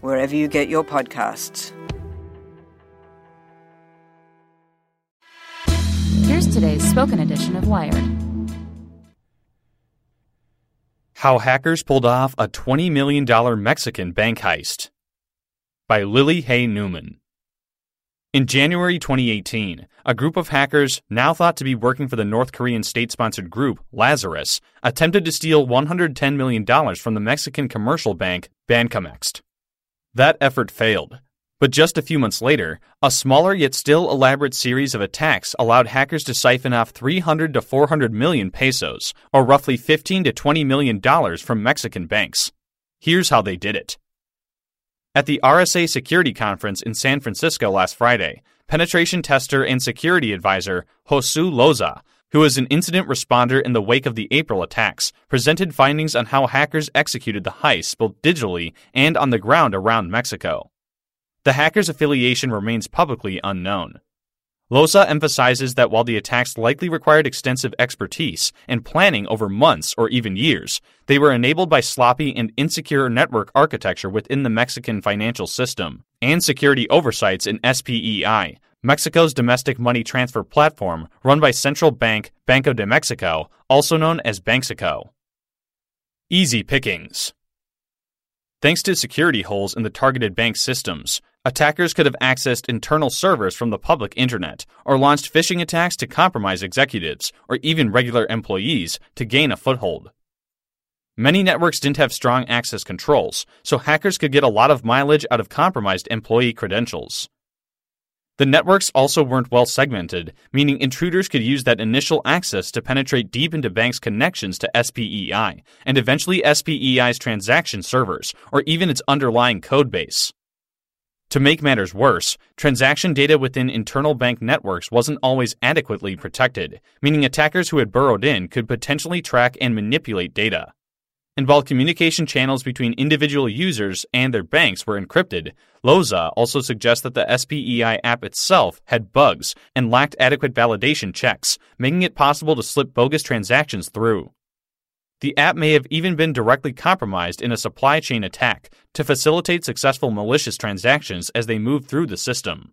wherever 0.00 0.34
you 0.34 0.48
get 0.48 0.68
your 0.68 0.84
podcasts. 0.84 1.72
Here's 6.26 6.52
today's 6.52 6.88
spoken 6.88 7.20
edition 7.20 7.56
of 7.56 7.68
Wired. 7.68 8.16
How 11.14 11.38
Hackers 11.38 11.82
Pulled 11.82 12.04
Off 12.04 12.34
a 12.36 12.46
$20 12.46 12.90
Million 12.90 13.24
Mexican 13.62 14.12
Bank 14.12 14.40
Heist 14.40 14.90
by 15.88 16.02
Lily 16.02 16.40
Hay 16.42 16.66
Newman. 16.66 17.20
In 18.32 18.46
January 18.46 18.98
2018, 18.98 19.86
a 20.04 20.14
group 20.14 20.36
of 20.36 20.48
hackers, 20.48 21.00
now 21.08 21.32
thought 21.32 21.56
to 21.56 21.64
be 21.64 21.74
working 21.74 22.06
for 22.06 22.16
the 22.16 22.24
North 22.24 22.52
Korean 22.52 22.82
state 22.82 23.10
sponsored 23.10 23.48
group 23.48 23.80
Lazarus, 23.92 24.60
attempted 24.82 25.24
to 25.24 25.32
steal 25.32 25.66
$110 25.66 26.36
million 26.36 26.66
from 26.96 27.14
the 27.14 27.20
Mexican 27.20 27.66
commercial 27.66 28.14
bank 28.14 28.50
Bancomext. 28.68 29.40
That 30.16 30.38
effort 30.40 30.70
failed. 30.70 31.20
But 31.60 31.70
just 31.70 31.98
a 31.98 32.02
few 32.02 32.18
months 32.18 32.40
later, 32.40 32.80
a 33.02 33.10
smaller 33.10 33.52
yet 33.52 33.74
still 33.74 34.10
elaborate 34.10 34.54
series 34.54 34.94
of 34.94 35.02
attacks 35.02 35.54
allowed 35.58 35.88
hackers 35.88 36.24
to 36.24 36.32
siphon 36.32 36.72
off 36.72 36.88
300 36.88 37.52
to 37.52 37.60
400 37.60 38.14
million 38.14 38.50
pesos, 38.50 39.12
or 39.30 39.44
roughly 39.44 39.76
15 39.76 40.24
to 40.24 40.32
20 40.32 40.64
million 40.64 41.00
dollars 41.00 41.42
from 41.42 41.62
Mexican 41.62 42.06
banks. 42.06 42.50
Here's 42.98 43.28
how 43.28 43.42
they 43.42 43.56
did 43.56 43.76
it. 43.76 43.98
At 45.14 45.26
the 45.26 45.38
RSA 45.44 45.86
Security 45.86 46.32
Conference 46.32 46.80
in 46.80 46.94
San 46.94 47.20
Francisco 47.20 47.70
last 47.70 47.94
Friday, 47.94 48.40
penetration 48.68 49.20
tester 49.20 49.62
and 49.62 49.82
security 49.82 50.32
advisor 50.32 50.86
Josu 51.10 51.52
Loza, 51.52 52.00
who 52.32 52.44
is 52.44 52.58
an 52.58 52.66
incident 52.66 53.08
responder 53.08 53.62
in 53.62 53.72
the 53.72 53.82
wake 53.82 54.06
of 54.06 54.14
the 54.14 54.28
April 54.30 54.62
attacks, 54.62 55.12
presented 55.28 55.74
findings 55.74 56.14
on 56.14 56.26
how 56.26 56.46
hackers 56.46 56.90
executed 56.94 57.44
the 57.44 57.50
heist 57.50 57.96
both 57.98 58.20
digitally 58.22 58.72
and 58.92 59.16
on 59.16 59.30
the 59.30 59.38
ground 59.38 59.74
around 59.74 60.10
Mexico. 60.10 60.70
The 61.44 61.52
hacker's 61.52 61.88
affiliation 61.88 62.50
remains 62.50 62.88
publicly 62.88 63.40
unknown. 63.44 64.00
Loza 64.68 65.08
emphasizes 65.08 65.76
that 65.76 65.92
while 65.92 66.02
the 66.02 66.16
attacks 66.16 66.58
likely 66.58 66.88
required 66.88 67.24
extensive 67.24 67.72
expertise 67.78 68.52
and 68.66 68.84
planning 68.84 69.24
over 69.28 69.48
months 69.48 69.94
or 69.96 70.08
even 70.08 70.34
years, 70.34 70.80
they 71.06 71.20
were 71.20 71.30
enabled 71.30 71.70
by 71.70 71.78
sloppy 71.78 72.34
and 72.34 72.52
insecure 72.56 73.08
network 73.08 73.52
architecture 73.54 74.10
within 74.10 74.42
the 74.42 74.50
Mexican 74.50 75.00
financial 75.00 75.46
system 75.46 76.02
and 76.20 76.42
security 76.42 76.90
oversights 76.90 77.46
in 77.46 77.60
SPEI, 77.62 78.58
Mexico's 78.86 79.34
domestic 79.34 79.80
money 79.80 80.04
transfer 80.04 80.44
platform 80.44 81.08
run 81.24 81.40
by 81.40 81.50
central 81.50 81.90
bank 81.90 82.30
Banco 82.46 82.72
de 82.72 82.86
Mexico, 82.86 83.50
also 83.68 83.96
known 83.96 84.20
as 84.20 84.38
Banxico. 84.38 85.10
Easy 86.30 86.62
pickings. 86.62 87.34
Thanks 88.62 88.84
to 88.84 88.94
security 88.94 89.42
holes 89.42 89.74
in 89.74 89.82
the 89.82 89.90
targeted 89.90 90.36
bank 90.36 90.54
systems, 90.54 91.20
attackers 91.44 91.94
could 91.94 92.06
have 92.06 92.14
accessed 92.22 92.68
internal 92.68 93.10
servers 93.10 93.56
from 93.56 93.70
the 93.70 93.78
public 93.78 94.14
internet 94.16 94.64
or 94.84 94.96
launched 94.96 95.34
phishing 95.34 95.60
attacks 95.60 95.96
to 95.96 96.06
compromise 96.06 96.62
executives 96.62 97.32
or 97.48 97.58
even 97.64 97.90
regular 97.90 98.24
employees 98.30 99.00
to 99.16 99.24
gain 99.24 99.50
a 99.50 99.56
foothold. 99.56 100.12
Many 101.16 101.42
networks 101.42 101.80
didn't 101.80 101.96
have 101.96 102.12
strong 102.12 102.44
access 102.44 102.84
controls, 102.84 103.46
so 103.64 103.78
hackers 103.78 104.16
could 104.16 104.30
get 104.30 104.44
a 104.44 104.48
lot 104.48 104.70
of 104.70 104.84
mileage 104.84 105.26
out 105.32 105.40
of 105.40 105.48
compromised 105.48 106.06
employee 106.08 106.52
credentials. 106.52 107.28
The 108.38 108.44
networks 108.44 108.90
also 108.94 109.22
weren't 109.22 109.50
well 109.50 109.64
segmented, 109.64 110.34
meaning 110.52 110.78
intruders 110.78 111.26
could 111.26 111.42
use 111.42 111.64
that 111.64 111.80
initial 111.80 112.20
access 112.26 112.70
to 112.72 112.82
penetrate 112.82 113.30
deep 113.30 113.54
into 113.54 113.70
banks' 113.70 113.98
connections 113.98 114.58
to 114.58 114.70
SPEI, 114.74 115.62
and 115.86 115.96
eventually 115.96 116.42
SPEI's 116.42 117.18
transaction 117.18 117.82
servers, 117.82 118.34
or 118.52 118.62
even 118.66 118.90
its 118.90 119.00
underlying 119.08 119.62
codebase. 119.62 120.32
To 121.30 121.40
make 121.40 121.62
matters 121.62 121.94
worse, 121.94 122.36
transaction 122.56 123.14
data 123.14 123.38
within 123.38 123.70
internal 123.70 124.14
bank 124.14 124.42
networks 124.42 124.90
wasn't 124.90 125.18
always 125.22 125.56
adequately 125.62 126.14
protected, 126.14 126.80
meaning 127.00 127.24
attackers 127.24 127.70
who 127.70 127.78
had 127.78 127.90
burrowed 127.90 128.24
in 128.24 128.48
could 128.48 128.68
potentially 128.68 129.22
track 129.22 129.56
and 129.62 129.74
manipulate 129.74 130.34
data. 130.34 130.72
And 131.36 131.46
while 131.46 131.62
communication 131.62 132.24
channels 132.24 132.62
between 132.62 132.94
individual 132.94 133.46
users 133.46 134.06
and 134.14 134.32
their 134.32 134.42
banks 134.42 134.86
were 134.86 134.98
encrypted, 134.98 135.52
Loza 135.84 136.32
also 136.34 136.60
suggests 136.60 137.02
that 137.02 137.12
the 137.12 137.26
SPEI 137.26 138.00
app 138.02 138.24
itself 138.24 138.80
had 138.86 139.12
bugs 139.12 139.54
and 139.74 139.90
lacked 139.90 140.16
adequate 140.18 140.54
validation 140.54 141.14
checks, 141.14 141.58
making 141.78 142.00
it 142.02 142.14
possible 142.14 142.56
to 142.56 142.62
slip 142.62 142.94
bogus 142.94 143.22
transactions 143.22 143.90
through. 143.90 144.32
The 145.20 145.36
app 145.36 145.56
may 145.56 145.72
have 145.72 145.86
even 145.90 146.16
been 146.16 146.32
directly 146.32 146.72
compromised 146.72 147.42
in 147.42 147.52
a 147.52 147.56
supply 147.58 148.00
chain 148.00 148.24
attack 148.24 148.70
to 148.94 149.04
facilitate 149.04 149.64
successful 149.64 150.10
malicious 150.10 150.56
transactions 150.56 151.30
as 151.34 151.46
they 151.46 151.58
move 151.58 151.86
through 151.86 152.06
the 152.06 152.16
system. 152.16 152.72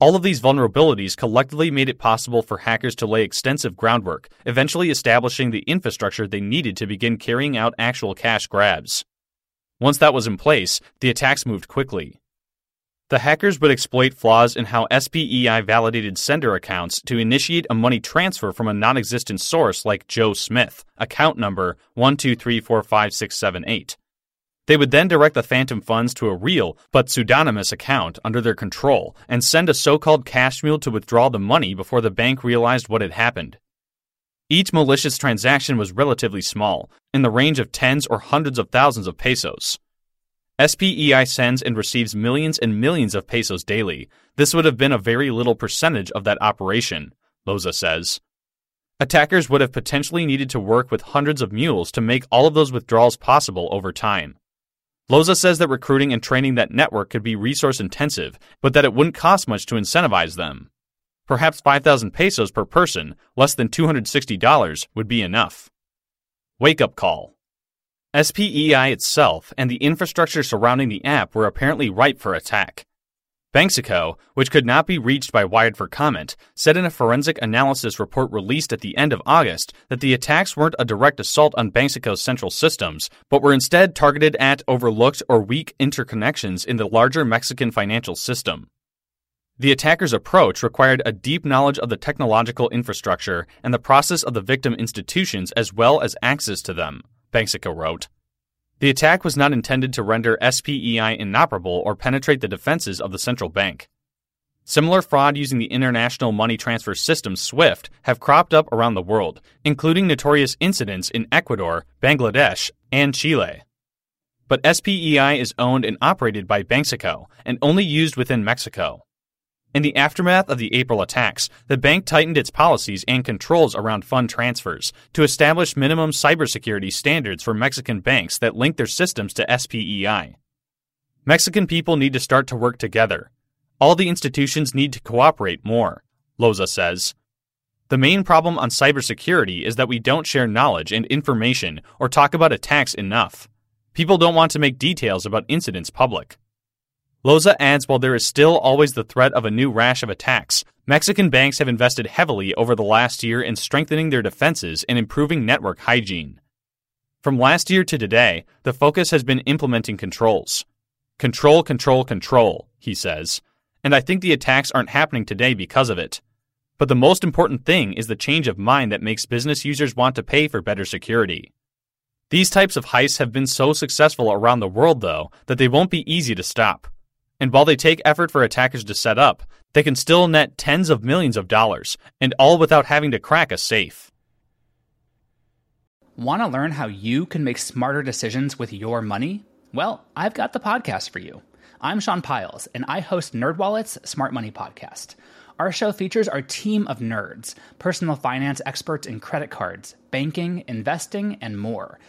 All 0.00 0.14
of 0.14 0.22
these 0.22 0.40
vulnerabilities 0.40 1.16
collectively 1.16 1.72
made 1.72 1.88
it 1.88 1.98
possible 1.98 2.40
for 2.40 2.58
hackers 2.58 2.94
to 2.96 3.06
lay 3.06 3.24
extensive 3.24 3.76
groundwork, 3.76 4.28
eventually 4.46 4.90
establishing 4.90 5.50
the 5.50 5.64
infrastructure 5.66 6.28
they 6.28 6.40
needed 6.40 6.76
to 6.76 6.86
begin 6.86 7.16
carrying 7.16 7.56
out 7.56 7.74
actual 7.80 8.14
cash 8.14 8.46
grabs. 8.46 9.04
Once 9.80 9.98
that 9.98 10.14
was 10.14 10.28
in 10.28 10.36
place, 10.36 10.80
the 11.00 11.10
attacks 11.10 11.44
moved 11.44 11.66
quickly. 11.66 12.20
The 13.10 13.18
hackers 13.18 13.60
would 13.60 13.72
exploit 13.72 14.14
flaws 14.14 14.54
in 14.54 14.66
how 14.66 14.86
SPEI 14.88 15.62
validated 15.62 16.16
sender 16.16 16.54
accounts 16.54 17.02
to 17.06 17.18
initiate 17.18 17.66
a 17.68 17.74
money 17.74 17.98
transfer 17.98 18.52
from 18.52 18.68
a 18.68 18.74
non 18.74 18.96
existent 18.96 19.40
source 19.40 19.84
like 19.84 20.06
Joe 20.06 20.32
Smith, 20.32 20.84
account 20.96 21.38
number 21.38 21.76
123456778. 21.96 23.96
They 24.68 24.76
would 24.76 24.90
then 24.90 25.08
direct 25.08 25.34
the 25.34 25.42
phantom 25.42 25.80
funds 25.80 26.12
to 26.14 26.28
a 26.28 26.36
real 26.36 26.76
but 26.92 27.08
pseudonymous 27.08 27.72
account 27.72 28.18
under 28.22 28.42
their 28.42 28.54
control 28.54 29.16
and 29.26 29.42
send 29.42 29.70
a 29.70 29.74
so 29.74 29.96
called 29.98 30.26
cash 30.26 30.62
mule 30.62 30.78
to 30.80 30.90
withdraw 30.90 31.30
the 31.30 31.38
money 31.38 31.72
before 31.72 32.02
the 32.02 32.10
bank 32.10 32.44
realized 32.44 32.86
what 32.86 33.00
had 33.00 33.12
happened. 33.12 33.56
Each 34.50 34.70
malicious 34.70 35.16
transaction 35.16 35.78
was 35.78 35.92
relatively 35.92 36.42
small, 36.42 36.90
in 37.14 37.22
the 37.22 37.30
range 37.30 37.58
of 37.58 37.72
tens 37.72 38.06
or 38.08 38.18
hundreds 38.18 38.58
of 38.58 38.68
thousands 38.68 39.06
of 39.06 39.16
pesos. 39.16 39.78
SPEI 40.60 41.24
sends 41.24 41.62
and 41.62 41.74
receives 41.74 42.14
millions 42.14 42.58
and 42.58 42.78
millions 42.78 43.14
of 43.14 43.26
pesos 43.26 43.64
daily. 43.64 44.10
This 44.36 44.52
would 44.52 44.66
have 44.66 44.76
been 44.76 44.92
a 44.92 44.98
very 44.98 45.30
little 45.30 45.54
percentage 45.54 46.10
of 46.10 46.24
that 46.24 46.42
operation, 46.42 47.14
Loza 47.46 47.72
says. 47.72 48.20
Attackers 49.00 49.48
would 49.48 49.62
have 49.62 49.72
potentially 49.72 50.26
needed 50.26 50.50
to 50.50 50.60
work 50.60 50.90
with 50.90 51.00
hundreds 51.00 51.40
of 51.40 51.52
mules 51.52 51.90
to 51.92 52.02
make 52.02 52.26
all 52.30 52.46
of 52.46 52.52
those 52.52 52.70
withdrawals 52.70 53.16
possible 53.16 53.70
over 53.72 53.92
time. 53.92 54.37
Loza 55.10 55.34
says 55.34 55.56
that 55.58 55.68
recruiting 55.68 56.12
and 56.12 56.22
training 56.22 56.56
that 56.56 56.70
network 56.70 57.08
could 57.08 57.22
be 57.22 57.34
resource 57.34 57.80
intensive, 57.80 58.38
but 58.60 58.74
that 58.74 58.84
it 58.84 58.92
wouldn't 58.92 59.14
cost 59.14 59.48
much 59.48 59.64
to 59.66 59.74
incentivize 59.74 60.36
them. 60.36 60.70
Perhaps 61.26 61.62
5,000 61.62 62.10
pesos 62.10 62.50
per 62.50 62.66
person, 62.66 63.14
less 63.34 63.54
than 63.54 63.68
$260, 63.68 64.86
would 64.94 65.08
be 65.08 65.22
enough. 65.22 65.70
Wake 66.58 66.80
up 66.82 66.94
call. 66.94 67.34
SPEI 68.14 68.92
itself 68.92 69.52
and 69.56 69.70
the 69.70 69.76
infrastructure 69.76 70.42
surrounding 70.42 70.88
the 70.88 71.04
app 71.04 71.34
were 71.34 71.46
apparently 71.46 71.88
ripe 71.88 72.18
for 72.18 72.34
attack. 72.34 72.84
Banxico, 73.58 74.14
which 74.34 74.52
could 74.52 74.64
not 74.64 74.86
be 74.86 74.98
reached 74.98 75.32
by 75.32 75.44
Wired 75.44 75.76
for 75.76 75.88
comment, 75.88 76.36
said 76.54 76.76
in 76.76 76.84
a 76.84 76.90
forensic 76.90 77.40
analysis 77.42 77.98
report 77.98 78.30
released 78.30 78.72
at 78.72 78.82
the 78.82 78.96
end 78.96 79.12
of 79.12 79.20
August 79.26 79.72
that 79.88 79.98
the 79.98 80.14
attacks 80.14 80.56
weren't 80.56 80.76
a 80.78 80.84
direct 80.84 81.18
assault 81.18 81.54
on 81.58 81.72
Banxico's 81.72 82.22
central 82.22 82.52
systems, 82.52 83.10
but 83.28 83.42
were 83.42 83.52
instead 83.52 83.96
targeted 83.96 84.36
at 84.36 84.62
overlooked 84.68 85.24
or 85.28 85.42
weak 85.42 85.74
interconnections 85.80 86.64
in 86.64 86.76
the 86.76 86.86
larger 86.86 87.24
Mexican 87.24 87.72
financial 87.72 88.14
system. 88.14 88.68
The 89.58 89.72
attacker's 89.72 90.12
approach 90.12 90.62
required 90.62 91.02
a 91.04 91.10
deep 91.10 91.44
knowledge 91.44 91.80
of 91.80 91.88
the 91.88 91.96
technological 91.96 92.68
infrastructure 92.68 93.44
and 93.64 93.74
the 93.74 93.80
process 93.80 94.22
of 94.22 94.34
the 94.34 94.40
victim 94.40 94.74
institutions 94.74 95.50
as 95.56 95.72
well 95.72 96.00
as 96.00 96.14
access 96.22 96.62
to 96.62 96.72
them, 96.72 97.02
Banxico 97.32 97.74
wrote. 97.74 98.06
The 98.80 98.90
attack 98.90 99.24
was 99.24 99.36
not 99.36 99.52
intended 99.52 99.92
to 99.94 100.04
render 100.04 100.38
SPEI 100.40 101.18
inoperable 101.18 101.82
or 101.84 101.96
penetrate 101.96 102.40
the 102.40 102.46
defenses 102.48 103.00
of 103.00 103.10
the 103.10 103.18
central 103.18 103.50
bank. 103.50 103.88
Similar 104.64 105.02
fraud 105.02 105.36
using 105.36 105.58
the 105.58 105.72
international 105.72 106.30
money 106.30 106.56
transfer 106.56 106.94
system 106.94 107.34
SWIFT 107.34 107.90
have 108.02 108.20
cropped 108.20 108.54
up 108.54 108.70
around 108.70 108.94
the 108.94 109.02
world, 109.02 109.40
including 109.64 110.06
notorious 110.06 110.56
incidents 110.60 111.10
in 111.10 111.26
Ecuador, 111.32 111.86
Bangladesh, 112.00 112.70
and 112.92 113.14
Chile. 113.14 113.62
But 114.46 114.62
SPEI 114.62 115.40
is 115.40 115.54
owned 115.58 115.84
and 115.84 115.96
operated 116.00 116.46
by 116.46 116.62
Banxico 116.62 117.26
and 117.44 117.58
only 117.60 117.82
used 117.82 118.16
within 118.16 118.44
Mexico. 118.44 119.04
In 119.74 119.82
the 119.82 119.96
aftermath 119.96 120.48
of 120.48 120.56
the 120.56 120.74
April 120.74 121.02
attacks, 121.02 121.50
the 121.66 121.76
bank 121.76 122.06
tightened 122.06 122.38
its 122.38 122.50
policies 122.50 123.04
and 123.06 123.24
controls 123.24 123.76
around 123.76 124.04
fund 124.04 124.30
transfers 124.30 124.92
to 125.12 125.22
establish 125.22 125.76
minimum 125.76 126.10
cybersecurity 126.10 126.90
standards 126.90 127.42
for 127.42 127.52
Mexican 127.52 128.00
banks 128.00 128.38
that 128.38 128.56
link 128.56 128.76
their 128.78 128.86
systems 128.86 129.34
to 129.34 129.46
SPEI. 129.58 130.36
Mexican 131.26 131.66
people 131.66 131.98
need 131.98 132.14
to 132.14 132.20
start 132.20 132.46
to 132.46 132.56
work 132.56 132.78
together. 132.78 133.30
All 133.78 133.94
the 133.94 134.08
institutions 134.08 134.74
need 134.74 134.94
to 134.94 135.00
cooperate 135.00 135.64
more, 135.64 136.02
Loza 136.40 136.66
says. 136.66 137.14
The 137.90 137.98
main 137.98 138.24
problem 138.24 138.58
on 138.58 138.70
cybersecurity 138.70 139.62
is 139.62 139.76
that 139.76 139.88
we 139.88 139.98
don't 139.98 140.26
share 140.26 140.46
knowledge 140.46 140.92
and 140.92 141.04
information 141.06 141.82
or 142.00 142.08
talk 142.08 142.32
about 142.32 142.52
attacks 142.52 142.94
enough. 142.94 143.48
People 143.92 144.16
don't 144.16 144.34
want 144.34 144.50
to 144.52 144.58
make 144.58 144.78
details 144.78 145.26
about 145.26 145.44
incidents 145.48 145.90
public. 145.90 146.38
Loza 147.24 147.56
adds 147.58 147.88
while 147.88 147.98
there 147.98 148.14
is 148.14 148.24
still 148.24 148.56
always 148.58 148.92
the 148.92 149.04
threat 149.04 149.32
of 149.32 149.44
a 149.44 149.50
new 149.50 149.70
rash 149.70 150.02
of 150.02 150.08
attacks, 150.10 150.64
Mexican 150.86 151.28
banks 151.28 151.58
have 151.58 151.68
invested 151.68 152.06
heavily 152.06 152.54
over 152.54 152.74
the 152.74 152.82
last 152.82 153.22
year 153.22 153.42
in 153.42 153.56
strengthening 153.56 154.10
their 154.10 154.22
defenses 154.22 154.84
and 154.88 154.98
improving 154.98 155.44
network 155.44 155.80
hygiene. 155.80 156.40
From 157.22 157.38
last 157.38 157.68
year 157.68 157.84
to 157.84 157.98
today, 157.98 158.46
the 158.62 158.72
focus 158.72 159.10
has 159.10 159.24
been 159.24 159.40
implementing 159.40 159.96
controls. 159.96 160.64
Control, 161.18 161.62
control, 161.62 162.04
control, 162.04 162.68
he 162.78 162.94
says. 162.94 163.42
And 163.82 163.94
I 163.94 164.00
think 164.00 164.22
the 164.22 164.32
attacks 164.32 164.70
aren't 164.70 164.90
happening 164.90 165.26
today 165.26 165.52
because 165.52 165.90
of 165.90 165.98
it. 165.98 166.22
But 166.78 166.88
the 166.88 166.94
most 166.94 167.24
important 167.24 167.66
thing 167.66 167.92
is 167.92 168.06
the 168.06 168.16
change 168.16 168.46
of 168.46 168.56
mind 168.56 168.92
that 168.92 169.02
makes 169.02 169.26
business 169.26 169.64
users 169.64 169.96
want 169.96 170.14
to 170.14 170.22
pay 170.22 170.46
for 170.46 170.62
better 170.62 170.84
security. 170.84 171.52
These 172.30 172.50
types 172.50 172.76
of 172.76 172.86
heists 172.86 173.18
have 173.18 173.32
been 173.32 173.46
so 173.46 173.72
successful 173.72 174.30
around 174.30 174.60
the 174.60 174.68
world, 174.68 175.00
though, 175.00 175.30
that 175.46 175.58
they 175.58 175.68
won't 175.68 175.90
be 175.90 176.10
easy 176.10 176.34
to 176.36 176.42
stop. 176.42 176.86
And 177.40 177.52
while 177.52 177.64
they 177.64 177.76
take 177.76 178.02
effort 178.04 178.30
for 178.30 178.42
attackers 178.42 178.84
to 178.84 178.94
set 178.94 179.18
up, 179.18 179.44
they 179.72 179.82
can 179.82 179.94
still 179.94 180.26
net 180.26 180.58
tens 180.58 180.90
of 180.90 181.04
millions 181.04 181.36
of 181.36 181.46
dollars, 181.46 181.96
and 182.20 182.34
all 182.38 182.58
without 182.58 182.86
having 182.86 183.10
to 183.12 183.18
crack 183.18 183.52
a 183.52 183.58
safe. 183.58 184.10
Want 186.16 186.42
to 186.42 186.48
learn 186.48 186.72
how 186.72 186.86
you 186.86 187.26
can 187.26 187.44
make 187.44 187.58
smarter 187.58 188.02
decisions 188.02 188.58
with 188.58 188.72
your 188.72 189.02
money? 189.02 189.44
Well, 189.72 190.04
I've 190.16 190.34
got 190.34 190.52
the 190.52 190.60
podcast 190.60 191.10
for 191.10 191.20
you. 191.20 191.42
I'm 191.80 192.00
Sean 192.00 192.22
Pyles, 192.22 192.66
and 192.74 192.84
I 192.88 193.00
host 193.00 193.34
NerdWallet's 193.34 193.98
Smart 194.08 194.32
Money 194.32 194.50
Podcast. 194.50 195.14
Our 195.60 195.70
show 195.70 195.92
features 195.92 196.28
our 196.28 196.42
team 196.42 196.88
of 196.88 196.98
nerds, 196.98 197.54
personal 197.78 198.16
finance 198.16 198.60
experts 198.66 199.06
in 199.06 199.20
credit 199.20 199.50
cards, 199.50 199.94
banking, 200.10 200.64
investing, 200.66 201.38
and 201.40 201.58
more– 201.58 202.00